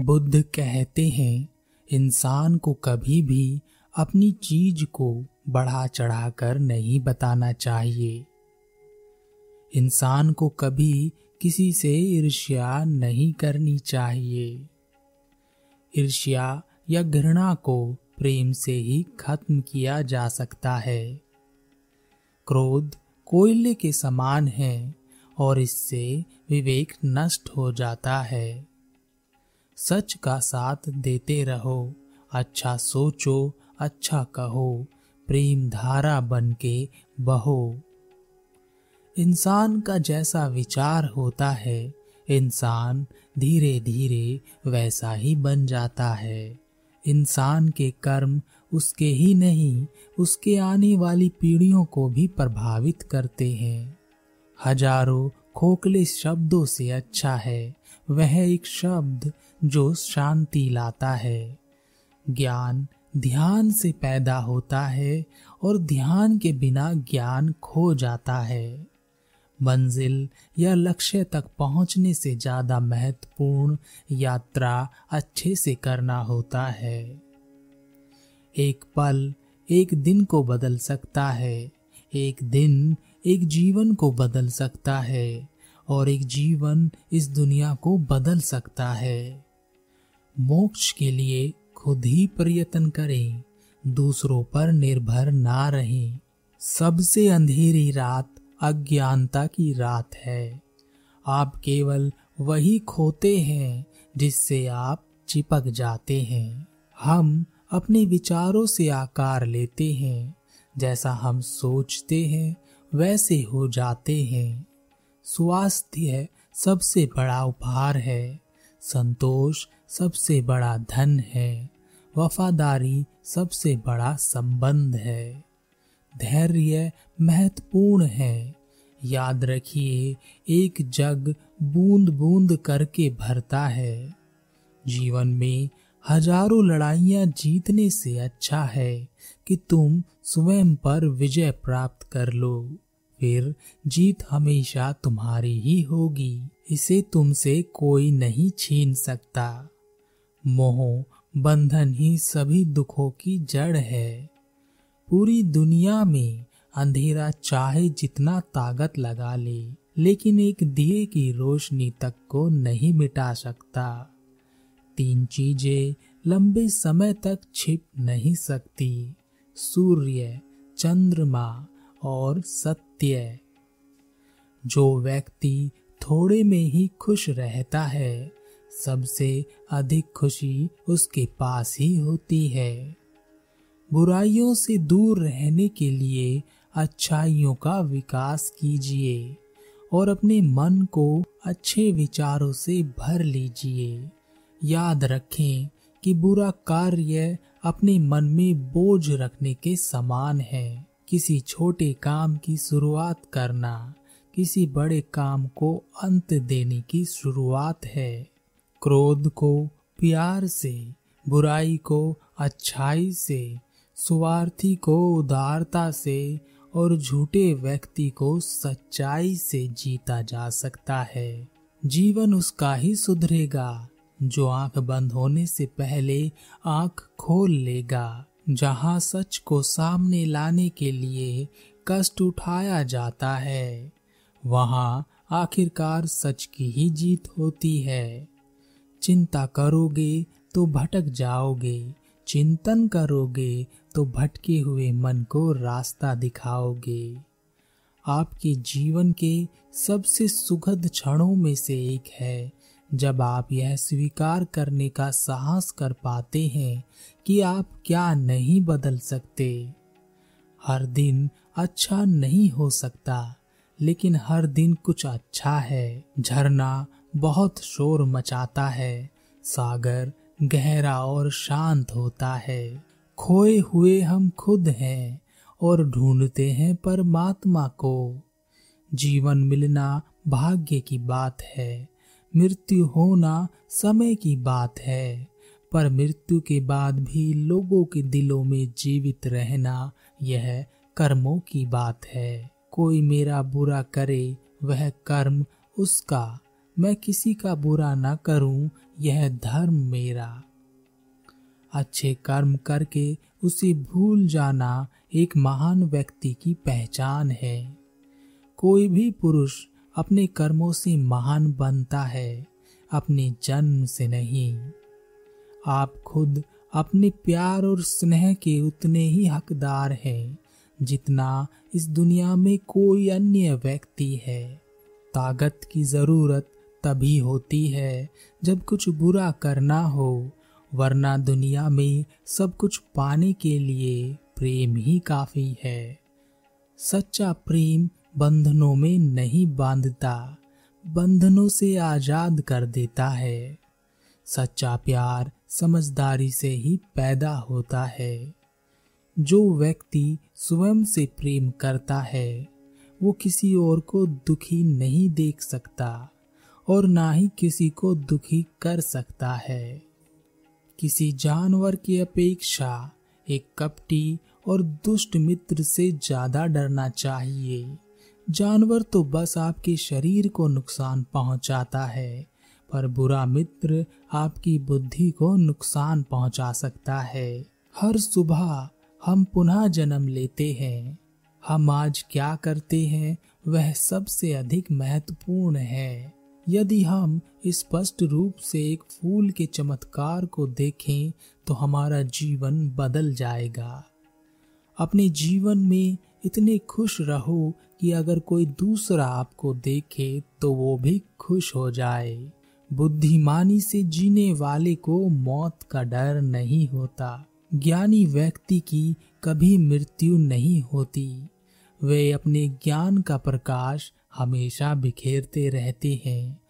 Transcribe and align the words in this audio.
बुद्ध 0.00 0.42
कहते 0.42 1.08
हैं, 1.08 1.48
इंसान 1.92 2.56
को 2.56 2.72
कभी 2.72 3.22
भी 3.22 3.60
अपनी 3.96 4.32
चीज़ 4.32 4.84
को 4.84 5.24
बढ़ा 5.48 5.86
चढ़ाकर 5.86 6.58
नहीं 6.58 7.00
बताना 7.00 7.52
चाहिए। 7.52 8.24
इंसान 9.74 10.32
को 10.32 10.48
कभी 10.48 11.12
किसी 11.40 11.72
से 11.72 11.94
ईर्ष्या 11.94 12.84
नहीं 12.84 13.32
करनी 13.32 13.78
चाहिए। 13.78 14.66
ईर्ष्या 15.98 16.62
या 16.90 17.02
घृणा 17.02 17.54
को 17.54 17.96
प्रेम 18.18 18.52
से 18.52 18.72
ही 18.72 19.06
खत्म 19.20 19.60
किया 19.60 20.02
जा 20.02 20.28
सकता 20.28 20.76
है। 20.76 21.20
क्रोध 22.46 22.94
कोयले 23.26 23.74
के 23.74 23.92
समान 23.92 24.48
है 24.48 24.94
और 25.38 25.60
इससे 25.60 26.24
विवेक 26.50 26.92
नष्ट 27.04 27.48
हो 27.56 27.72
जाता 27.72 28.20
है। 28.20 28.73
सच 29.78 30.14
का 30.22 30.38
साथ 30.38 30.88
देते 30.88 31.44
रहो 31.44 31.94
अच्छा 32.32 32.76
सोचो 32.76 33.52
अच्छा 33.80 34.22
कहो, 34.34 34.86
प्रेम 35.28 35.68
धारा 35.70 36.20
बन 36.20 36.52
के 36.60 36.88
बहो। 37.20 37.80
इंसान 39.16 39.80
का 39.80 39.98
जैसा 39.98 40.46
विचार 40.46 41.04
होता 41.04 41.50
है, 41.50 41.92
इंसान 42.28 43.06
धीरे 43.38 43.80
धीरे 43.80 44.40
वैसा 44.70 45.12
ही 45.12 45.36
बन 45.36 45.66
जाता 45.66 46.08
है। 46.14 46.58
इंसान 47.04 47.68
के 47.68 47.90
कर्म 48.02 48.40
उसके 48.72 49.06
ही 49.06 49.34
नहीं, 49.34 49.86
उसके 50.18 50.56
आने 50.56 50.96
वाली 50.96 51.28
पीढ़ियों 51.28 51.84
को 51.84 52.08
भी 52.08 52.26
प्रभावित 52.26 53.02
करते 53.02 53.52
हैं। 53.52 53.98
हज़ारों 54.58 55.28
खोखले 55.56 56.04
शब्दों 56.04 56.64
से 56.64 56.90
अच्छा 56.90 57.34
है, 57.34 57.74
वह 58.10 58.38
एक 58.38 58.66
शब्द 58.66 59.32
जो 59.64 59.94
शांति 59.94 60.68
लाता 60.70 61.10
है। 61.10 61.58
ज्ञान 62.30 62.86
ध्यान 63.16 63.70
से 63.70 63.92
पैदा 63.92 64.36
होता 64.36 64.86
है 64.86 65.24
और 65.62 65.78
ध्यान 65.78 66.38
के 66.38 66.52
बिना 66.52 66.92
ज्ञान 66.92 67.54
खो 67.62 67.94
जाता 67.94 68.38
है। 68.38 68.86
मंजिल 69.62 70.28
या 70.58 70.74
लक्ष्य 70.74 71.24
तक 71.24 71.44
पहुँचने 71.58 72.14
से 72.14 72.36
ज़्यादा 72.36 72.80
महत्वपूर्ण 72.80 73.76
यात्रा 74.12 74.88
अच्छे 75.10 75.56
से 75.56 75.74
करना 75.74 76.18
होता 76.18 76.66
है। 76.66 77.20
एक 78.58 78.84
पल 78.96 79.34
एक 79.70 79.94
दिन 79.94 80.24
को 80.24 80.44
बदल 80.44 80.78
सकता 80.78 81.28
है। 81.28 81.70
एक 82.14 82.36
दिन 82.42 82.96
एक 83.26 83.48
जीवन 83.48 83.94
को 83.94 84.12
बदल 84.12 84.48
सकता 84.48 84.98
है 84.98 85.48
और 85.88 86.08
एक 86.08 86.26
जीवन 86.26 86.90
इस 87.12 87.28
दुनिया 87.28 87.74
को 87.74 87.98
बदल 87.98 88.40
सकता 88.40 88.92
है। 88.92 89.43
मोक्ष 90.40 90.92
के 90.92 91.10
लिए 91.10 91.52
खुद 91.76 92.04
ही 92.04 92.26
प्रयत्न 92.26 92.90
करें, 92.90 93.42
दूसरों 93.86 94.44
पर 94.44 94.72
निर्भर 94.72 95.32
ना 95.32 95.68
रहें। 95.68 96.18
सबसे 96.60 97.28
अंधेरी 97.28 97.90
रात 97.90 98.34
अज्ञानता 98.62 99.46
की 99.46 99.72
रात 99.72 100.14
है। 100.16 100.62
आप 101.26 101.56
केवल 101.56 102.12
वही 102.40 102.78
खोते 102.78 103.38
हैं 103.38 103.84
जिससे 104.16 104.66
आप 104.66 105.06
चिपक 105.28 105.64
जाते 105.64 106.22
हैं। 106.22 106.66
हम 107.00 107.44
अपने 107.70 108.06
विचारों 108.06 108.66
से 108.66 108.88
आकार 108.88 109.46
लेते 109.46 109.92
हैं। 109.92 110.34
जैसा 110.78 111.12
हम 111.12 111.40
सोचते 111.40 112.26
हैं, 112.26 112.56
वैसे 112.94 113.42
हो 113.42 113.68
जाते 113.68 114.24
हैं। 114.24 114.66
स्वास्थ्य 115.24 116.28
सबसे 116.54 117.06
बड़ा 117.06 117.44
उपहार 117.44 117.96
है। 117.96 118.40
संतोष 118.80 119.66
सबसे 119.88 120.40
बड़ा 120.40 120.76
धन 120.76 121.20
है। 121.20 121.70
वफादारी 122.18 123.04
सबसे 123.24 123.76
बड़ा 123.76 124.16
संबंध 124.16 124.96
है। 124.96 125.44
धैर्य 126.18 126.92
महत्वपूर्ण 127.20 128.06
है। 128.06 128.54
याद 129.04 129.44
रखिए, 129.44 130.16
एक 130.48 130.90
जग 130.90 131.34
बूंद 131.62 132.08
बूंद 132.08 132.56
करके 132.56 133.10
भरता 133.10 133.66
है। 133.66 134.14
जीवन 134.86 135.28
में 135.28 135.68
हज़ारों 136.08 136.66
लड़ाइयाँ 136.66 137.26
जीतने 137.26 137.90
से 137.90 138.18
अच्छा 138.18 138.62
है 138.62 139.08
कि 139.46 139.56
तुम 139.56 140.02
स्वयं 140.22 140.76
पर 140.76 141.04
विजय 141.04 141.50
प्राप्त 141.50 142.06
कर 142.12 142.32
लो। 142.32 142.78
फिर 143.20 143.54
जीत 143.86 144.24
हमेशा 144.30 144.92
तुम्हारी 144.92 145.60
ही 145.60 145.82
होगी। 145.82 146.48
इसे 146.70 147.02
तुमसे 147.12 147.62
कोई 147.62 148.10
नहीं 148.10 148.50
छीन 148.58 148.94
सकता। 148.94 149.68
मोह, 150.46 151.04
बंधन 151.36 151.94
ही 151.94 152.18
सभी 152.18 152.64
दुखों 152.64 153.10
की 153.10 153.38
जड़ 153.38 153.76
है। 153.76 154.28
पूरी 155.08 155.42
दुनिया 155.42 156.04
में 156.04 156.44
अंधेरा 156.74 157.30
चाहे 157.30 157.88
जितना 157.88 158.40
ताकत 158.40 158.98
लगा 158.98 159.36
ले, 159.36 159.66
लेकिन 159.98 160.40
एक 160.40 160.56
दिए 160.62 161.06
की 161.06 161.32
रोशनी 161.32 161.90
तक 161.90 162.14
को 162.28 162.48
नहीं 162.48 162.92
मिटा 162.92 163.34
सकता। 163.34 164.10
तीन 164.96 165.26
चीज़ें 165.26 165.94
लंबे 166.26 166.68
समय 166.68 167.12
तक 167.12 167.38
छिप 167.54 167.84
नहीं 167.98 168.34
सकती, 168.34 169.14
सूर्य, 169.56 170.40
चंद्रमा 170.78 171.66
और 172.02 172.40
सत्य। 172.40 173.38
जो 174.66 175.00
व्यक्ति 175.00 175.70
थोड़े 176.02 176.42
में 176.42 176.64
ही 176.64 176.90
खुश 177.00 177.30
रहता 177.30 177.82
है 177.82 178.43
सबसे 178.84 179.44
अधिक 179.70 180.04
खुशी 180.16 180.68
उसके 180.88 181.26
पास 181.38 181.76
ही 181.80 181.96
होती 181.96 182.48
है। 182.48 182.96
बुराइयों 183.92 184.54
से 184.54 184.78
दूर 184.78 185.18
रहने 185.18 185.68
के 185.68 185.90
लिए 185.90 186.42
अच्छाइयों 186.74 187.54
का 187.54 187.80
विकास 187.80 188.52
कीजिए 188.60 189.36
और 189.92 190.08
अपने 190.08 190.40
मन 190.40 190.82
को 190.92 191.24
अच्छे 191.44 191.92
विचारों 191.92 192.52
से 192.52 192.82
भर 192.82 193.22
लीजिए। 193.22 194.10
याद 194.64 195.04
रखें 195.04 195.68
कि 196.04 196.14
बुरा 196.14 196.50
कार्य 196.50 197.38
अपने 197.64 197.98
मन 197.98 198.24
में 198.24 198.72
बोझ 198.72 199.10
रखने 199.10 199.54
के 199.54 199.76
समान 199.76 200.40
है। 200.40 200.86
किसी 201.08 201.40
छोटे 201.40 201.92
काम 201.92 202.36
की 202.36 202.56
शुरुआत 202.56 203.22
करना 203.32 203.94
किसी 204.34 204.66
बड़े 204.66 205.00
काम 205.00 205.46
को 205.46 205.84
अंत 206.02 206.34
देने 206.34 206.80
की 206.80 207.04
शुरुआत 207.04 207.86
है। 207.86 208.33
क्रोध 208.84 209.28
को, 209.28 209.66
प्यार 209.98 210.46
से, 210.46 210.94
बुराई 211.28 211.76
को, 211.76 212.18
अच्छाई 212.38 213.12
से, 213.12 213.58
स्वार्थी 213.94 214.74
को, 214.74 215.14
उदारता 215.14 215.90
से 215.90 216.40
और 216.74 216.98
झूठे 216.98 217.54
व्यक्ति 217.54 218.10
को 218.10 218.40
सच्चाई 218.40 219.36
से 219.36 219.68
जीता 219.68 220.22
जा 220.22 220.50
सकता 220.50 221.06
है। 221.14 221.48
जीवन 221.86 222.34
उसका 222.34 222.74
ही 222.74 222.94
सुधरेगा, 222.94 223.88
जो 224.22 224.46
आँख 224.46 224.78
बंद 224.78 225.12
होने 225.12 225.46
से 225.46 225.66
पहले 225.66 226.32
आँख 226.66 227.10
खोल 227.18 227.50
लेगा, 227.50 228.26
जहाँ 228.50 229.00
सच 229.00 229.38
को 229.38 229.62
सामने 229.62 230.24
लाने 230.24 230.68
के 230.68 230.92
लिए 230.92 231.48
कष्ट 231.88 232.20
उठाया 232.20 232.82
जाता 232.82 233.36
है। 233.36 233.92
वहाँ 234.46 235.06
आखिरकार 235.30 236.06
सच 236.06 236.44
की 236.44 236.70
ही 236.70 236.90
जीत 236.90 237.28
होती 237.38 237.82
है। 237.82 238.33
चिंता 239.04 239.44
करोगे 239.46 240.24
तो 240.54 240.64
भटक 240.66 241.04
जाओगे, 241.10 241.94
चिंतन 242.26 242.86
करोगे 242.88 243.66
तो 243.94 244.04
भटके 244.06 244.58
हुए 244.60 244.90
मन 244.92 245.22
को 245.22 245.52
रास्ता 245.52 246.14
दिखाओगे। 246.14 247.16
आपके 248.04 248.54
जीवन 248.54 249.12
के 249.12 249.46
सबसे 249.74 250.28
सुखद 250.28 250.88
क्षणों 250.88 251.34
में 251.36 251.54
से 251.54 251.74
एक 251.84 252.10
है, 252.20 252.52
जब 252.90 253.20
आप 253.22 253.52
यह 253.52 253.76
स्वीकार 253.76 254.44
करने 254.44 254.88
का 254.88 255.10
साहस 255.10 255.70
कर 255.70 255.92
पाते 255.92 256.46
हैं 256.46 256.82
कि 257.26 257.40
आप 257.40 257.80
क्या 257.86 258.12
नहीं 258.14 258.60
बदल 258.60 258.98
सकते। 258.98 259.50
हर 260.62 260.86
दिन 260.86 261.28
अच्छा 261.56 262.04
नहीं 262.04 262.48
हो 262.50 262.70
सकता, 262.70 263.34
लेकिन 263.78 264.20
हर 264.22 264.46
दिन 264.46 264.74
कुछ 264.74 265.06
अच्छा 265.06 265.58
है, 265.58 266.04
झरना 266.20 266.86
बहुत 267.16 267.58
शोर 267.58 268.04
मचाता 268.04 268.68
है। 268.68 269.10
सागर 269.44 270.12
गहरा 270.42 271.04
और 271.04 271.30
शांत 271.30 271.90
होता 271.96 272.34
है। 272.34 272.84
खोए 273.18 273.58
हुए 273.58 274.00
हम 274.00 274.30
खुद 274.30 274.68
हैं 274.68 275.20
और 275.62 275.90
ढूंढते 275.90 276.52
हैं 276.52 276.76
परमात्मा 276.76 277.68
को। 277.68 278.20
जीवन 278.94 279.38
मिलना 279.38 280.02
भाग्य 280.28 280.80
की 280.80 280.98
बात 280.98 281.42
है। 281.56 281.88
मृत्यु 282.36 282.86
होना 282.86 283.48
समय 283.68 284.14
की 284.14 284.36
बात 284.36 284.78
है। 284.78 285.28
पर 285.72 285.90
मृत्यु 285.90 286.40
के 286.40 286.60
बाद 286.60 287.00
भी 287.00 287.34
लोगों 287.34 287.84
के 287.84 288.02
दिलों 288.02 288.44
में 288.44 288.72
जीवित 288.78 289.26
रहना 289.26 289.92
यह 290.22 290.64
कर्मों 290.96 291.38
की 291.38 291.66
बात 291.66 292.00
है। 292.14 292.50
कोई 292.70 293.00
मेरा 293.00 293.42
बुरा 293.42 293.82
करे, 293.82 294.36
वह 294.62 294.90
कर्म 294.90 295.44
उसका 295.78 296.38
मैं 296.78 296.96
किसी 296.96 297.34
का 297.34 297.54
बुरा 297.54 297.94
न 297.94 298.16
करूँ, 298.24 298.70
यह 299.00 299.28
धर्म 299.28 299.74
मेरा। 299.74 300.42
अच्छे 301.72 302.16
कर्म 302.24 302.56
करके 302.56 303.16
उसे 303.44 303.74
भूल 303.74 304.26
जाना 304.26 304.86
एक 305.14 305.36
महान 305.36 305.84
व्यक्ति 305.84 306.36
की 306.42 306.54
पहचान 306.54 307.30
है। 307.30 307.76
कोई 308.56 308.88
भी 308.88 309.10
पुरुष 309.10 309.66
अपने 309.96 310.26
कर्मों 310.26 310.72
से 310.72 310.96
महान 310.96 311.52
बनता 311.52 312.02
है, 312.02 312.46
अपने 312.92 313.34
जन्म 313.42 313.84
से 313.84 314.08
नहीं। 314.08 314.58
आप 315.66 315.94
खुद 316.06 316.42
अपने 316.72 317.10
प्यार 317.10 317.64
और 317.64 317.82
स्नेह 317.82 318.34
के 318.34 318.60
उतने 318.60 319.00
ही 319.00 319.26
हकदार 319.26 319.92
हैं, 320.04 320.38
जितना 320.82 321.46
इस 321.74 321.88
दुनिया 321.88 322.36
में 322.36 322.58
कोई 322.58 323.08
अन्य 323.08 323.54
व्यक्ति 323.54 324.20
है। 324.26 324.60
ताकत 325.14 325.60
की 325.72 325.84
ज़रूरत 325.84 326.48
तभी 326.84 327.18
होती 327.18 327.66
है 327.66 328.08
जब 328.44 328.64
कुछ 328.64 328.88
बुरा 328.88 329.30
करना 329.30 329.80
हो, 329.82 330.30
वरना 330.74 331.16
दुनिया 331.16 331.68
में 331.68 332.04
सब 332.26 332.56
कुछ 332.56 332.78
पाने 332.94 333.32
के 333.32 333.58
लिए 333.58 334.16
प्रेम 334.36 334.76
ही 334.76 334.98
काफ़ी 334.98 335.56
है। 335.64 335.98
सच्चा 336.78 337.32
प्रेम 337.32 337.88
बंधनों 338.18 338.74
में 338.74 338.98
नहीं 338.98 339.46
बांधता, 339.46 340.36
बंधनों 340.86 341.48
से 341.48 341.76
आज़ाद 341.76 342.40
कर 342.40 342.66
देता 342.66 343.08
है। 343.08 343.58
सच्चा 344.26 344.76
प्यार 344.76 345.30
समझदारी 345.48 346.30
से 346.30 346.48
ही 346.48 346.76
पैदा 346.94 347.36
होता 347.50 347.84
है। 347.84 348.34
जो 349.18 349.54
व्यक्ति 349.54 350.18
स्वयं 350.34 350.84
से 350.84 351.06
प्रेम 351.06 351.50
करता 351.50 351.98
है, 352.00 352.48
वो 353.02 353.12
किसी 353.12 353.54
और 353.54 353.80
को 353.80 354.06
दुखी 354.06 354.62
नहीं 354.64 355.08
देख 355.10 355.40
सकता। 355.40 356.10
और 356.68 356.86
ना 356.86 357.10
ही 357.12 357.28
किसी 357.38 357.68
को 357.70 357.94
दुखी 357.94 358.46
कर 358.62 358.80
सकता 358.80 359.32
है। 359.48 359.82
किसी 360.78 361.12
जानवर 361.12 361.76
की 361.76 361.98
अपेक्षा 362.00 362.90
एक 363.26 363.46
कपटी 363.58 364.18
और 364.48 364.62
दुष्ट 364.62 365.16
मित्र 365.16 365.62
से 365.62 365.90
ज़्यादा 365.92 366.46
डरना 366.46 366.88
चाहिए। 366.88 367.76
जानवर 368.26 368.82
तो 368.82 369.02
बस 369.04 369.34
आपके 369.38 369.76
शरीर 369.76 370.28
को 370.28 370.48
नुकसान 370.48 371.02
पहुंचाता 371.12 371.84
है, 371.84 372.26
पर 372.70 372.86
बुरा 372.86 373.24
मित्र 373.26 373.84
आपकी 374.12 374.58
बुद्धि 374.58 375.10
को 375.10 375.36
नुकसान 375.36 376.02
पहुँचा 376.02 376.52
सकता 376.52 376.98
है। 376.98 377.46
हर 377.74 377.96
सुबह 377.96 378.68
हम 379.02 379.24
पुनः 379.24 379.66
जन्म 379.66 380.08
लेते 380.08 380.52
हैं। 380.52 380.98
हम 381.42 381.70
आज 381.70 382.04
क्या 382.10 382.34
करते 382.36 382.80
हैं, 382.86 383.16
वह 383.48 383.72
सबसे 383.72 384.32
अधिक 384.32 384.70
महत्वपूर्ण 384.72 385.56
है। 385.56 386.23
यदि 386.48 386.82
हम 386.82 387.20
स्पष्ट 387.46 388.02
रूप 388.02 388.36
से 388.36 388.72
एक 388.72 388.82
फूल 388.90 389.30
के 389.30 389.46
चमत्कार 389.46 390.26
को 390.26 390.46
देखें 390.46 391.12
तो 391.46 391.54
हमारा 391.54 392.02
जीवन 392.02 392.68
बदल 392.70 393.14
जाएगा। 393.14 393.84
अपने 394.78 395.08
जीवन 395.08 395.58
में 395.58 395.96
इतने 396.24 396.58
खुश 396.58 397.00
रहो 397.00 397.54
कि 397.80 397.92
अगर 397.92 398.18
कोई 398.18 398.46
दूसरा 398.46 399.06
आपको 399.06 399.54
देखे 399.54 400.22
तो 400.40 400.52
वो 400.52 400.78
भी 400.78 401.02
खुश 401.20 401.54
हो 401.54 401.70
जाए। 401.70 402.32
बुद्धिमानी 402.72 403.60
से 403.60 403.82
जीने 403.82 404.32
वाले 404.32 404.74
को 404.74 405.08
मौत 405.08 405.62
का 405.62 405.82
डर 405.82 406.20
नहीं 406.20 406.68
होता। 406.68 407.26
ज्ञानी 407.54 408.06
व्यक्ति 408.06 408.60
की 408.60 408.96
कभी 409.24 409.58
मृत्यु 409.58 410.18
नहीं 410.18 410.62
होती। 410.62 411.28
वे 411.82 412.12
अपने 412.12 412.48
ज्ञान 412.48 412.98
का 412.98 413.16
प्रकाश 413.16 413.92
हमेशा 414.16 414.74
बिखेरते 414.74 415.48
रहते 415.48 416.02
हैं, 416.04 416.40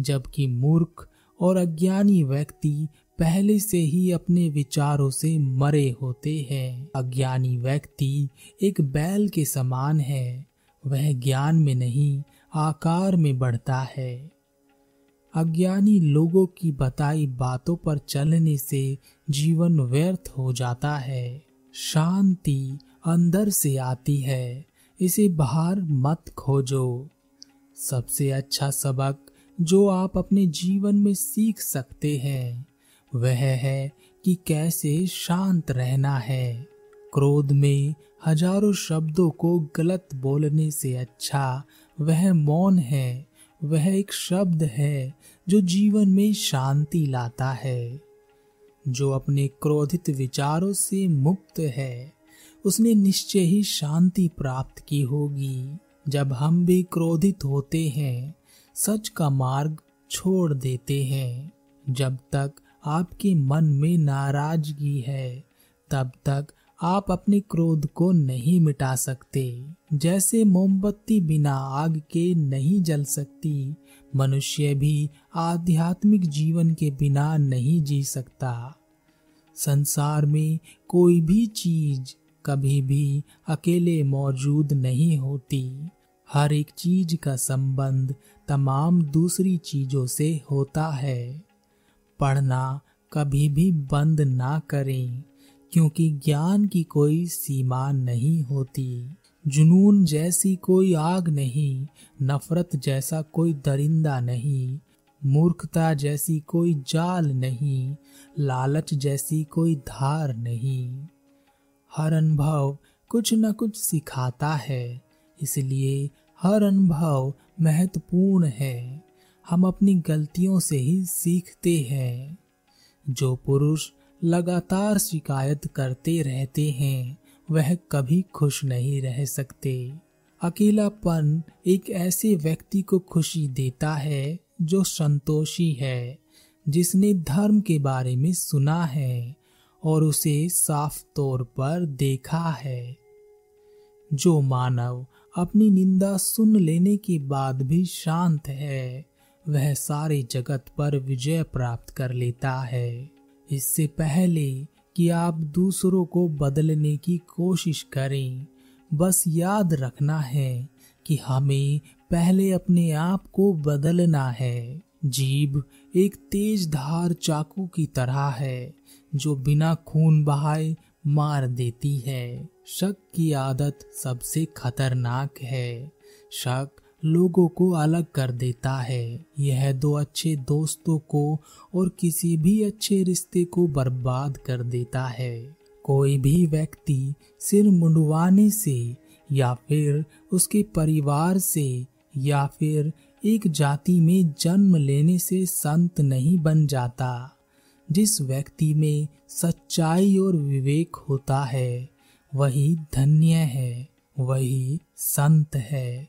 जबकि 0.00 0.46
मूर्ख 0.46 1.08
और 1.40 1.56
अज्ञानी 1.56 2.22
व्यक्ति 2.22 2.88
पहले 3.18 3.58
से 3.58 3.78
ही 3.78 4.10
अपने 4.10 4.48
विचारों 4.48 5.10
से 5.10 5.38
मरे 5.38 5.96
होते 6.02 6.48
हैं। 6.50 6.88
अज्ञानी 6.96 7.56
व्यक्ति 7.56 8.28
एक 8.62 8.80
बैल 8.80 9.28
के 9.28 9.44
समान 9.44 10.00
है, 10.00 10.46
वह 10.86 11.12
ज्ञान 11.12 11.56
में 11.56 11.74
नहीं, 11.74 12.22
आकार 12.54 13.16
में 13.16 13.38
बढ़ता 13.38 13.88
है। 13.96 14.30
अज्ञानी 15.34 16.00
लोगों 16.00 16.46
की 16.46 16.72
बताई 16.72 17.26
बातों 17.26 17.76
पर 17.76 17.98
चलने 17.98 18.56
से 18.56 18.98
जीवन 19.30 19.80
व्यर्थ 19.80 20.32
हो 20.38 20.52
जाता 20.52 20.96
है। 20.96 21.42
शांति 21.74 22.78
अंदर 23.06 23.48
से 23.48 23.76
आती 23.76 24.20
है, 24.20 24.66
इसे 25.00 25.28
बाहर 25.28 25.82
मत 25.82 26.28
खोजो। 26.28 27.08
सबसे 27.76 28.30
अच्छा 28.30 28.70
सबक 28.70 29.18
जो 29.60 29.86
आप 29.88 30.18
अपने 30.18 30.46
जीवन 30.46 30.96
में 30.96 31.14
सीख 31.14 31.60
सकते 31.60 32.16
हैं, 32.16 32.66
वह 33.14 33.38
है 33.38 33.92
कि 34.24 34.34
कैसे 34.46 35.06
शांत 35.06 35.70
रहना 35.70 36.18
है। 36.18 36.66
क्रोध 37.14 37.52
में 37.52 37.94
हज़ारों 38.26 38.72
शब्दों 38.72 39.30
को 39.30 39.58
गलत 39.76 40.08
बोलने 40.14 40.70
से 40.70 40.94
अच्छा 40.94 41.64
वह 42.00 42.32
मौन 42.32 42.78
है। 42.78 43.26
वह 43.64 43.86
एक 43.88 44.12
शब्द 44.12 44.62
है 44.62 45.14
जो 45.48 45.60
जीवन 45.60 46.08
में 46.08 46.32
शांति 46.32 47.06
लाता 47.06 47.52
है। 47.52 48.00
जो 48.88 49.10
अपने 49.10 49.46
क्रोधित 49.48 50.10
विचारों 50.10 50.72
से 50.72 51.08
मुक्त 51.08 51.58
है, 51.58 52.12
उसने 52.64 52.94
निश्चय 52.94 53.40
ही 53.40 53.62
शांति 53.62 54.28
प्राप्त 54.28 54.84
की 54.88 55.00
होगी। 55.02 55.78
जब 56.08 56.32
हम 56.32 56.66
भी 56.66 56.82
क्रोधित 56.82 57.44
होते 57.44 57.88
हैं, 57.88 58.34
सच 58.74 59.08
का 59.08 59.30
मार्ग 59.30 59.76
छोड़ 60.10 60.54
देते 60.54 61.04
हैं। 61.04 61.52
जब 61.90 62.16
तक 62.32 62.52
आपके 62.86 63.34
मन 63.34 63.64
में 63.64 63.98
नाराज़गी 63.98 65.00
है, 65.00 65.44
तब 65.90 66.12
तक 66.24 66.46
आप 66.82 67.10
अपने 67.10 67.40
क्रोध 67.40 67.86
को 67.86 68.12
नहीं 68.12 68.60
मिटा 68.60 68.96
सकते। 68.96 69.66
जैसे 69.92 70.44
मोमबत्ती 70.44 71.20
बिना 71.20 71.54
आग 71.54 72.02
के 72.10 72.34
नहीं 72.34 72.82
जल 72.82 73.04
सकती, 73.04 73.74
मनुष्य 74.16 74.74
भी 74.74 75.10
आध्यात्मिक 75.34 76.20
जीवन 76.20 76.74
के 76.74 76.90
बिना 76.90 77.36
नहीं 77.36 77.82
जी 77.82 78.04
सकता। 78.04 78.76
संसार 79.56 80.26
में 80.26 80.58
कोई 80.88 81.20
भी 81.20 81.46
चीज़ 81.46 82.14
कभी 82.46 82.82
भी 82.82 83.22
अकेले 83.48 84.02
मौजूद 84.02 84.72
नहीं 84.72 85.18
होती। 85.18 85.88
हर 86.32 86.52
एक 86.52 86.70
चीज़ 86.78 87.16
का 87.16 87.36
संबंध 87.36 88.14
तमाम 88.48 89.02
दूसरी 89.02 89.56
चीज़ों 89.56 90.06
से 90.06 90.40
होता 90.50 90.88
है। 90.88 91.42
पढ़ना 92.20 92.80
कभी 93.12 93.48
भी 93.48 93.72
बंद 93.72 94.20
ना 94.20 94.58
करें, 94.70 95.22
क्योंकि 95.72 96.10
ज्ञान 96.10 96.66
की 96.66 96.82
कोई 96.82 97.26
सीमा 97.26 97.92
नहीं 97.92 98.42
होती। 98.42 99.16
जुनून 99.48 100.04
जैसी 100.04 100.56
कोई 100.56 100.94
आग 100.94 101.28
नहीं, 101.28 101.86
नफरत 102.22 102.76
जैसा 102.76 103.22
कोई 103.22 103.54
दरिंदा 103.54 104.20
नहीं, 104.20 104.78
मूर्खता 105.24 105.94
जैसी 105.94 106.40
कोई 106.40 106.74
जाल 106.74 107.26
नहीं, 107.26 107.96
लालच 108.38 108.94
जैसी 108.94 109.44
कोई 109.44 109.74
धार 109.74 110.36
नहीं। 110.36 111.06
हर 111.96 112.12
अनुभव 112.12 112.78
कुछ 113.08 113.34
न 113.34 113.52
कुछ 113.52 113.76
सिखाता 113.76 114.54
है। 114.54 115.00
इसलिए 115.42 116.10
हर 116.42 116.62
अनुभव 116.62 117.34
महत्वपूर्ण 117.60 118.46
है। 118.46 119.04
हम 119.48 119.64
अपनी 119.64 119.94
गलतियों 119.94 120.60
से 120.60 120.78
ही 120.78 121.04
सीखते 121.04 121.78
हैं। 121.78 122.38
जो 123.08 123.36
पुरुष 123.36 123.90
लगातार 124.24 124.98
शिकायत 124.98 125.66
करते 125.66 126.22
रहते 126.22 126.70
हैं, 126.70 127.18
वह 127.50 127.74
कभी 127.74 128.22
खुश 128.22 128.64
नहीं 128.64 129.02
रह 129.02 129.24
सकते। 129.24 129.92
अकेलापन 130.42 131.42
एक 131.66 131.90
ऐसे 131.90 132.34
व्यक्ति 132.34 132.82
को 132.82 132.98
खुशी 132.98 133.48
देता 133.48 133.94
है, 133.94 134.38
जो 134.62 134.84
संतोषी 134.84 135.72
है, 135.72 136.18
जिसने 136.68 137.14
धर्म 137.14 137.60
के 137.60 137.78
बारे 137.78 138.16
में 138.16 138.32
सुना 138.32 138.84
है। 138.84 139.43
और 139.84 140.04
उसे 140.04 140.48
साफ़ 140.48 141.02
तौर 141.16 141.42
पर 141.42 141.86
देखा 141.86 142.50
है। 142.50 142.96
जो 144.14 144.40
मानव 144.40 145.06
अपनी 145.36 145.70
निंदा 145.70 146.16
सुन 146.16 146.56
लेने 146.56 146.96
के 146.96 147.18
बाद 147.18 147.62
भी 147.62 147.84
शांत 147.84 148.48
है, 148.48 149.06
वह 149.48 149.74
सारे 149.74 150.22
जगत 150.22 150.64
पर 150.78 150.98
विजय 150.98 151.42
प्राप्त 151.42 151.90
कर 151.90 152.12
लेता 152.12 152.60
है। 152.60 153.10
इससे 153.52 153.86
पहले 153.86 154.66
कि 154.96 155.08
आप 155.08 155.34
दूसरों 155.34 156.04
को 156.04 156.28
बदलने 156.28 156.96
की 156.96 157.18
कोशिश 157.18 157.82
करें, 157.82 158.46
बस 158.94 159.24
याद 159.28 159.74
रखना 159.74 160.20
है 160.20 160.68
कि 161.06 161.16
हमें 161.16 161.80
पहले 162.10 162.52
अपने 162.52 162.90
आप 162.90 163.26
को 163.26 163.52
बदलना 163.52 164.30
है। 164.30 164.82
जीभ 165.04 165.62
एक 165.96 166.16
तेज 166.16 166.68
धार 166.68 167.12
चाकू 167.12 167.66
की 167.66 167.86
तरह 167.86 168.28
है, 168.28 168.74
जो 169.14 169.36
बिना 169.36 169.74
खून 169.74 170.24
बहाए 170.24 170.76
मार 171.06 171.48
देती 171.48 171.98
है। 171.98 172.48
शक 172.66 172.96
की 173.14 173.32
आदत 173.32 173.78
सबसे 174.02 174.46
खतरनाक 174.56 175.34
है। 175.42 175.92
शक 176.32 176.70
लोगों 177.04 177.48
को 177.48 177.70
अलग 177.70 178.06
कर 178.14 178.30
देता 178.30 178.72
है। 178.72 179.26
यह 179.38 179.72
दो 179.72 179.92
अच्छे 179.92 180.36
दोस्तों 180.36 180.98
को 180.98 181.40
और 181.74 181.88
किसी 181.88 182.36
भी 182.36 182.62
अच्छे 182.62 183.02
रिश्ते 183.02 183.44
को 183.44 183.66
बर्बाद 183.66 184.36
कर 184.36 184.62
देता 184.62 185.06
है। 185.06 185.56
कोई 185.84 186.18
भी 186.18 186.46
व्यक्ति 186.46 187.14
सिर 187.40 187.64
मुंडवाने 187.64 188.50
से 188.50 188.96
या 189.32 189.54
फिर 189.54 190.04
उसके 190.32 190.62
परिवार 190.62 191.38
से 191.38 191.86
या 192.16 192.46
फिर 192.46 192.92
एक 193.26 193.48
जाति 193.48 194.00
में 194.00 194.34
जन्म 194.40 194.76
लेने 194.76 195.18
से 195.18 195.46
संत 195.46 196.00
नहीं 196.00 196.38
बन 196.38 196.66
जाता। 196.66 197.36
जिस 197.92 198.20
व्यक्ति 198.20 198.74
में 198.74 199.08
सच्चाई 199.28 200.16
और 200.16 200.36
विवेक 200.36 200.96
होता 200.96 201.44
है, 201.44 201.88
वही 202.34 202.76
धन्य 202.94 203.34
है, 203.34 203.88
वही 204.18 204.80
संत 204.96 205.56
है। 205.56 206.08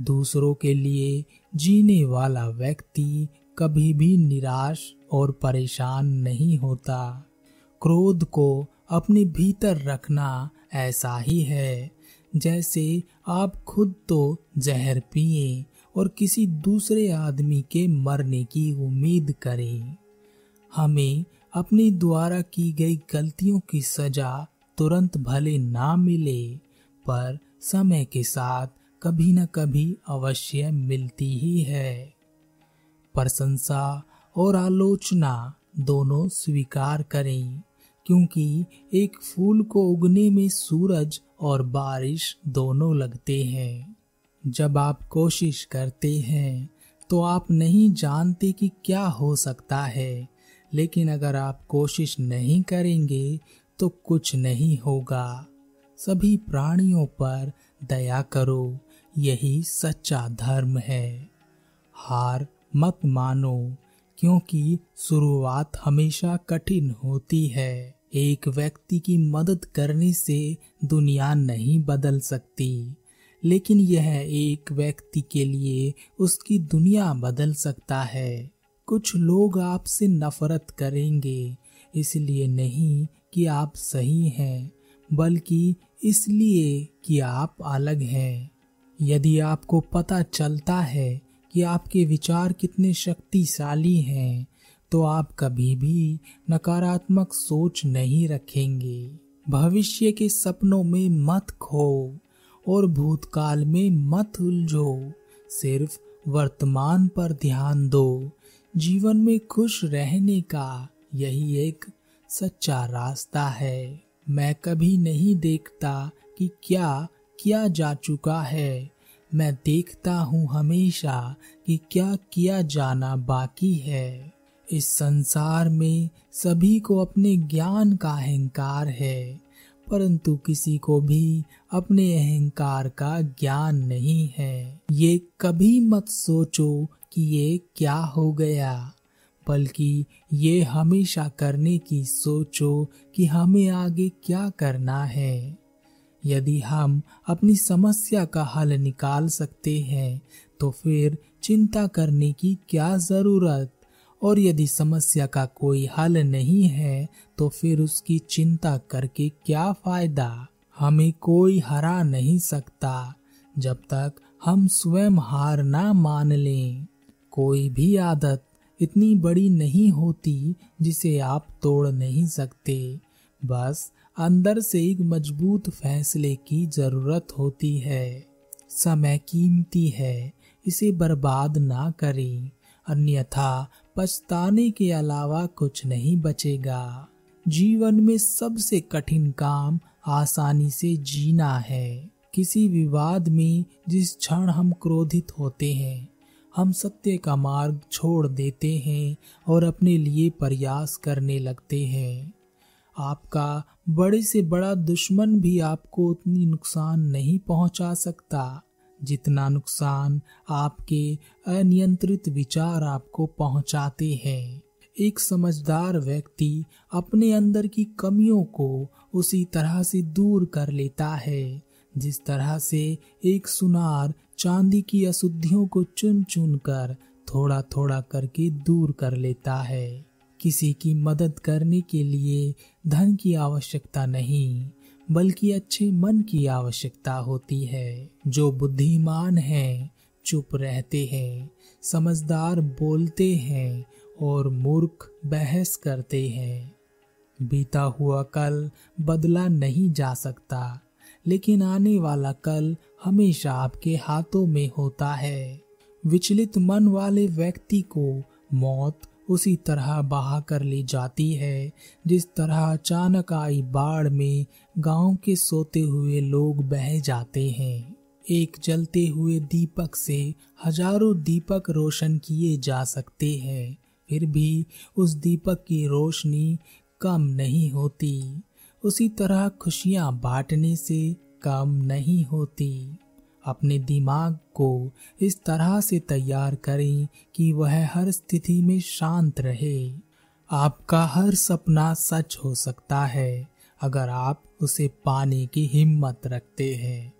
दूसरों 0.00 0.54
के 0.54 0.74
लिए 0.74 1.24
जीने 1.56 2.04
वाला 2.04 2.48
व्यक्ति 2.48 3.28
कभी 3.58 3.94
भी 3.94 4.16
निराश 4.16 4.94
और 5.12 5.32
परेशान 5.32 6.06
नहीं 6.06 6.58
होता। 6.58 7.26
क्रोध 7.82 8.24
को 8.24 8.66
अपने 8.90 9.24
भीतर 9.24 9.76
रखना 9.76 10.50
ऐसा 10.74 11.18
ही 11.18 11.42
है, 11.42 11.90
जैसे 12.36 13.02
आप 13.28 13.64
खुद 13.64 13.94
तो 14.08 14.38
जहर 14.58 15.00
पिए 15.12 15.64
और 15.98 16.08
किसी 16.08 16.46
दूसरे 16.46 17.10
आदमी 17.10 17.64
के 17.70 17.88
मरने 17.88 18.44
की 18.44 18.72
उम्मीद 18.72 19.34
करें। 19.42 19.96
हमें 20.76 21.24
अपने 21.54 21.90
द्वारा 21.90 22.40
की 22.40 22.72
गई 22.72 22.96
गलतियों 22.96 23.60
की 23.60 23.82
सजा 23.82 24.46
तुरंत 24.78 25.16
भले 25.16 25.58
ना 25.58 25.96
मिले, 25.96 26.56
पर 27.06 27.38
समय 27.60 28.04
के 28.04 28.22
साथ 28.22 28.66
कभी 29.02 29.32
न 29.32 29.46
कभी 29.46 29.96
अवश्य 30.08 30.70
मिलती 30.70 31.38
ही 31.38 31.62
है। 31.62 32.14
प्रशंसा 33.14 34.02
और 34.36 34.56
आलोचना 34.56 35.54
दोनों 35.80 36.28
स्वीकार 36.28 37.02
करें, 37.02 37.62
क्योंकि 38.06 38.64
एक 38.94 39.16
फूल 39.22 39.62
को 39.62 39.82
उगने 39.82 40.30
में 40.30 40.48
सूरज 40.48 41.20
और 41.40 41.62
बारिश 41.62 42.36
दोनों 42.48 42.96
लगते 42.96 43.42
हैं। 43.42 43.97
जब 44.50 44.78
आप 44.78 45.02
कोशिश 45.02 45.64
करते 45.64 46.18
हैं 46.18 46.68
तो 47.10 47.20
आप 47.22 47.50
नहीं 47.50 47.90
जानते 47.92 48.52
कि 48.52 48.70
क्या 48.84 49.06
हो 49.06 49.36
सकता 49.36 49.82
है। 49.82 50.28
लेकिन 50.74 51.10
अगर 51.10 51.36
आप 51.36 51.66
कोशिश 51.66 52.16
नहीं 52.20 52.62
करेंगे 52.62 53.40
तो 53.78 53.88
कुछ 53.88 54.34
नहीं 54.36 54.78
होगा। 54.78 55.46
सभी 55.98 56.36
प्राणियों 56.36 57.06
पर 57.06 57.52
दया 57.84 58.22
करो, 58.22 58.78
यही 59.18 59.62
सच्चा 59.62 60.28
धर्म 60.28 60.78
है। 60.78 61.28
हार 61.94 62.46
मत 62.76 62.98
मानो, 63.04 63.76
क्योंकि 64.18 64.78
शुरुआत 64.96 65.72
हमेशा 65.84 66.36
कठिन 66.36 66.94
होती 67.04 67.46
है। 67.46 67.94
एक 68.14 68.48
व्यक्ति 68.48 68.98
की 68.98 69.18
मदद 69.18 69.64
करने 69.64 70.12
से 70.12 70.56
दुनिया 70.84 71.34
नहीं 71.34 71.82
बदल 71.82 72.20
सकती। 72.20 72.94
लेकिन 73.42 73.80
यह 73.80 74.06
एक 74.20 74.72
व्यक्ति 74.72 75.20
के 75.32 75.44
लिए 75.44 75.92
उसकी 76.18 76.58
दुनिया 76.58 77.12
बदल 77.14 77.52
सकता 77.54 78.02
है। 78.02 78.50
कुछ 78.88 79.14
लोग 79.16 79.58
आपसे 79.58 80.08
नफरत 80.08 80.66
करेंगे, 80.78 81.56
इसलिए 81.94 82.46
नहीं 82.48 83.06
कि 83.34 83.46
आप 83.46 83.76
सही 83.76 84.28
हैं, 84.28 84.70
बल्कि 85.10 85.74
इसलिए 86.04 86.88
कि 87.04 87.18
आप 87.20 87.56
अलग 87.64 88.02
हैं। 88.02 88.50
यदि 88.98 89.38
आपको 89.38 89.80
पता 89.80 90.22
चलता 90.22 90.80
है 90.80 91.20
कि 91.54 91.62
आपके 91.62 92.04
विचार 92.04 92.52
कितने 92.52 92.92
शक्तिशाली 92.94 94.00
हैं 94.00 94.46
तो 94.92 95.02
आप 95.02 95.32
कभी 95.38 95.74
भी 95.76 96.18
नकारात्मक 96.50 97.32
सोच 97.32 97.84
नहीं 97.84 98.28
रखेंगे। 98.28 99.10
भविष्य 99.48 100.12
के 100.12 100.28
सपनों 100.28 100.82
में 100.84 101.08
मत 101.08 101.50
खो। 101.50 102.18
और 102.68 102.86
भूतकाल 102.86 103.64
में 103.64 103.90
मत 103.90 104.32
उलझो। 104.40 105.12
सिर्फ़ 105.50 105.98
वर्तमान 106.28 107.08
पर 107.08 107.32
ध्यान 107.32 107.88
दो। 107.88 108.30
जीवन 108.76 109.16
में 109.16 109.46
खुश 109.46 109.84
रहने 109.84 110.40
का 110.40 110.88
यही 111.14 111.56
एक 111.56 111.84
सच्चा 112.28 112.86
रास्ता 112.86 113.48
है। 113.48 114.00
मैं 114.30 114.54
कभी 114.64 114.98
नहीं 114.98 115.36
देखता 115.36 116.10
कि 116.38 116.50
क्या 116.62 117.08
किया 117.40 117.68
जा 117.68 117.94
चुका 117.94 118.42
है। 118.42 118.90
मैं 119.34 119.54
देखता 119.54 120.14
हूँ 120.14 120.48
हमेशा 120.48 121.34
कि 121.66 121.80
क्या 121.90 122.16
किया 122.32 122.62
जाना 122.62 123.16
बाकी 123.16 123.74
है। 123.74 124.32
इस 124.72 124.86
संसार 124.86 125.68
में 125.68 126.10
सभी 126.32 126.80
को 126.80 126.98
अपने 126.98 127.36
ज्ञान 127.36 127.96
का 127.96 128.10
अहंकार 128.10 128.88
है। 128.88 129.47
परंतु 129.90 130.36
किसी 130.36 130.76
को 130.78 131.00
भी 131.00 131.44
अपने 131.72 132.12
अहंकार 132.14 132.88
का 132.88 133.20
ज्ञान 133.20 133.76
नहीं 133.84 134.28
है। 134.38 134.80
ये 134.92 135.20
कभी 135.40 135.78
मत 135.80 136.08
सोचो 136.08 136.88
कि 137.12 137.22
ये 137.22 137.60
क्या 137.76 137.94
हो 137.94 138.32
गया, 138.32 138.92
बल्कि 139.46 140.04
ये 140.32 140.60
हमेशा 140.62 141.28
करने 141.38 141.76
की 141.78 142.04
सोचो 142.04 142.88
कि 143.14 143.26
हमें 143.26 143.68
आगे 143.68 144.08
क्या 144.24 144.48
करना 144.58 145.02
है। 145.04 145.56
यदि 146.22 146.58
हम 146.60 147.00
अपनी 147.28 147.56
समस्या 147.56 148.24
का 148.24 148.42
हल 148.46 148.72
निकाल 148.72 149.28
सकते 149.28 149.78
हैं 149.80 150.20
तो 150.60 150.70
फिर 150.72 151.16
चिंता 151.42 151.86
करने 151.86 152.32
की 152.32 152.56
क्या 152.68 152.96
ज़रूरत? 152.96 153.72
और 154.22 154.38
यदि 154.38 154.66
समस्या 154.66 155.26
का 155.26 155.44
कोई 155.46 155.88
हल 155.96 156.16
नहीं 156.18 156.62
है 156.62 157.08
तो 157.38 157.48
फिर 157.48 157.80
उसकी 157.80 158.18
चिंता 158.18 158.76
करके 158.90 159.28
क्या 159.46 159.72
फ़ायदा? 159.72 160.46
हमें 160.78 161.12
कोई 161.20 161.58
हरा 161.58 162.02
नहीं 162.02 162.38
सकता, 162.38 163.14
जब 163.58 163.76
तक 163.76 164.12
हम 164.44 164.66
स्वयं 164.66 165.18
हार 165.20 165.62
ना 165.62 165.92
मान 165.92 166.32
लें। 166.32 166.86
कोई 167.30 167.68
भी 167.68 167.96
आदत 167.96 168.44
इतनी 168.80 169.14
बड़ी 169.14 169.48
नहीं 169.50 169.90
होती, 169.90 170.54
जिसे 170.82 171.18
आप 171.18 171.46
तोड़ 171.62 171.88
नहीं 171.88 172.26
सकते। 172.26 173.00
बस 173.42 173.92
अंदर 174.18 174.60
से 174.60 174.84
एक 174.86 175.00
मज़बूत 175.00 175.70
फैसले 175.70 176.34
की 176.36 176.66
ज़रूरत 176.66 177.26
होती 177.38 177.78
है। 177.78 178.26
समय 178.70 179.18
कीमती 179.18 179.88
है, 179.88 180.32
इसे 180.66 180.92
बर्बाद 180.92 181.58
ना 181.58 181.92
करें। 181.98 182.50
अन्यथा 182.88 183.70
पछताने 183.96 184.70
के 184.70 184.90
अलावा 184.92 185.46
कुछ 185.46 185.86
नहीं 185.86 186.16
बचेगा। 186.16 187.08
जीवन 187.48 187.94
में 187.94 188.18
सबसे 188.18 188.80
कठिन 188.80 189.30
काम 189.30 189.80
आसानी 190.06 190.70
से 190.70 190.96
जीना 190.96 191.58
है। 191.58 192.10
किसी 192.34 192.68
विवाद 192.68 193.28
में 193.28 193.64
जिस 193.88 194.16
क्षण 194.16 194.50
हम 194.50 194.72
क्रोधित 194.72 195.26
होते 195.38 195.74
हैं, 195.74 196.08
हम 196.56 196.72
सत्य 196.72 197.16
का 197.16 197.36
मार्ग 197.36 197.80
छोड़ 197.92 198.28
देते 198.28 198.78
हैं 198.78 199.16
और 199.48 199.64
अपने 199.64 199.96
लिए 199.98 200.30
प्रयास 200.30 200.96
करने 200.96 201.38
लगते 201.38 201.86
हैं। 201.86 202.32
आपका 202.98 203.64
बड़े 203.88 204.22
से 204.22 204.42
बड़ा 204.42 204.74
दुश्मन 204.74 205.40
भी 205.40 205.58
आपको 205.58 206.06
उतनी 206.06 206.46
नुकसान 206.46 207.00
नहीं 207.00 207.38
पहुँचा 207.38 207.94
सकता। 207.94 208.62
जितना 209.04 209.48
नुकसान 209.48 210.20
आपके 210.50 211.18
अनियंत्रित 211.46 212.28
विचार 212.28 212.82
आपको 212.82 213.26
पहुंचाते 213.26 214.20
हैं। 214.24 214.62
एक 215.00 215.18
समझदार 215.18 215.98
व्यक्ति 215.98 216.64
अपने 216.92 217.32
अंदर 217.32 217.66
की 217.66 217.84
कमियों 217.84 218.44
को 218.44 218.88
उसी 219.14 219.44
तरह 219.44 219.82
से 219.82 220.02
दूर 220.02 220.44
कर 220.44 220.70
लेता 220.70 221.08
है, 221.08 221.62
जिस 221.98 222.24
तरह 222.24 222.58
से 222.58 222.98
एक 223.24 223.48
सुनार 223.48 224.14
चांदी 224.38 224.82
की 224.82 225.04
अशुद्धियों 225.04 225.66
को 225.66 225.84
चुन 225.84 226.24
चुन 226.24 226.54
कर 226.54 226.96
थोड़ा 227.34 227.62
थोड़ा 227.62 228.00
करके 228.00 228.50
दूर 228.50 228.92
कर 228.92 229.16
लेता 229.16 229.54
है। 229.54 230.06
किसी 230.40 230.72
की 230.72 230.94
मदद 230.94 231.38
करने 231.38 231.80
के 231.80 232.02
लिए 232.02 232.54
धन 232.86 233.16
की 233.16 233.34
आवश्यकता 233.34 234.06
नहीं। 234.06 234.70
बल्कि 235.10 235.52
अच्छे 235.52 235.90
मन 235.90 236.20
की 236.20 236.46
आवश्यकता 236.46 237.14
होती 237.14 237.64
है। 237.64 238.10
जो 238.26 238.52
बुद्धिमान 238.52 239.38
है, 239.38 239.90
चुप 240.26 240.48
रहते 240.54 241.06
हैं, 241.06 241.50
समझदार 241.82 242.60
बोलते 242.60 243.34
हैं 243.34 243.84
और 244.20 244.48
मूर्ख 244.48 245.10
बहस 245.26 245.76
करते 245.76 246.28
हैं। 246.28 246.74
बीता 247.42 247.80
हुआ 247.80 248.22
कल 248.22 248.70
बदला 249.00 249.48
नहीं 249.48 249.92
जा 249.92 250.14
सकता, 250.14 250.80
लेकिन 251.26 251.62
आने 251.62 251.98
वाला 251.98 252.32
कल 252.32 252.76
हमेशा 253.04 253.52
आपके 253.52 253.96
हाथों 253.96 254.46
में 254.46 254.70
होता 254.78 255.14
है। 255.14 255.60
विचलित 256.06 256.58
मन 256.58 256.88
वाले 256.88 257.26
व्यक्ति 257.26 257.80
को 257.80 258.22
मौत 258.54 259.00
उसी 259.28 259.56
तरह 259.56 260.02
बहा 260.02 260.40
कर 260.40 260.62
ली 260.62 260.82
जाती 260.82 261.32
है। 261.32 261.72
जिस 262.06 262.26
तरह 262.26 262.72
अचानक 262.72 263.32
आई 263.32 263.62
बाढ़ 263.62 264.08
में, 264.08 264.46
गाँव 264.78 265.16
के 265.16 265.36
सोते 265.36 265.80
हुए 265.80 266.20
लोग 266.20 266.68
बह 266.68 267.00
जाते 267.00 267.48
हैं। 267.50 267.96
एक 268.30 268.56
जलते 268.64 269.06
हुए 269.06 269.40
दीपक 269.40 269.96
से 269.96 270.34
हज़ारों 270.64 271.22
दीपक 271.22 271.70
रोशन 271.70 272.18
किए 272.18 272.56
जा 272.56 272.84
सकते 272.84 273.34
हैं। 273.36 273.76
फिर 274.08 274.26
भी 274.26 274.66
उस 274.96 275.14
दीपक 275.14 275.64
की 275.68 275.86
रोशनी 275.86 276.58
कम 277.00 277.20
नहीं 277.20 277.70
होती। 277.70 278.42
उसी 278.84 279.08
तरह 279.08 279.48
खुशियाँ 279.48 280.20
बांटने 280.20 280.76
से 280.76 281.16
कम 281.42 281.70
नहीं 281.84 282.24
होती। 282.24 282.98
अपने 283.48 283.78
दिमाग 283.78 284.38
को 284.54 284.90
इस 285.20 285.44
तरह 285.44 285.80
से 285.80 285.98
तैयार 285.98 286.54
करें 286.54 287.08
कि 287.34 287.52
वह 287.52 287.88
हर 287.94 288.10
स्थिति 288.10 288.62
में 288.62 288.80
शांत 288.80 289.40
रहे। 289.40 289.92
आपका 290.50 291.04
हर 291.04 291.34
सपना 291.34 291.94
सच 291.94 292.38
हो 292.44 292.54
सकता 292.54 293.04
है, 293.04 293.48
अगर 293.82 294.08
आप 294.08 294.42
उसे 294.60 294.90
पाने 295.04 295.46
की 295.46 295.66
हिम्मत 295.66 296.20
रखते 296.26 296.74
हैं। 296.74 297.17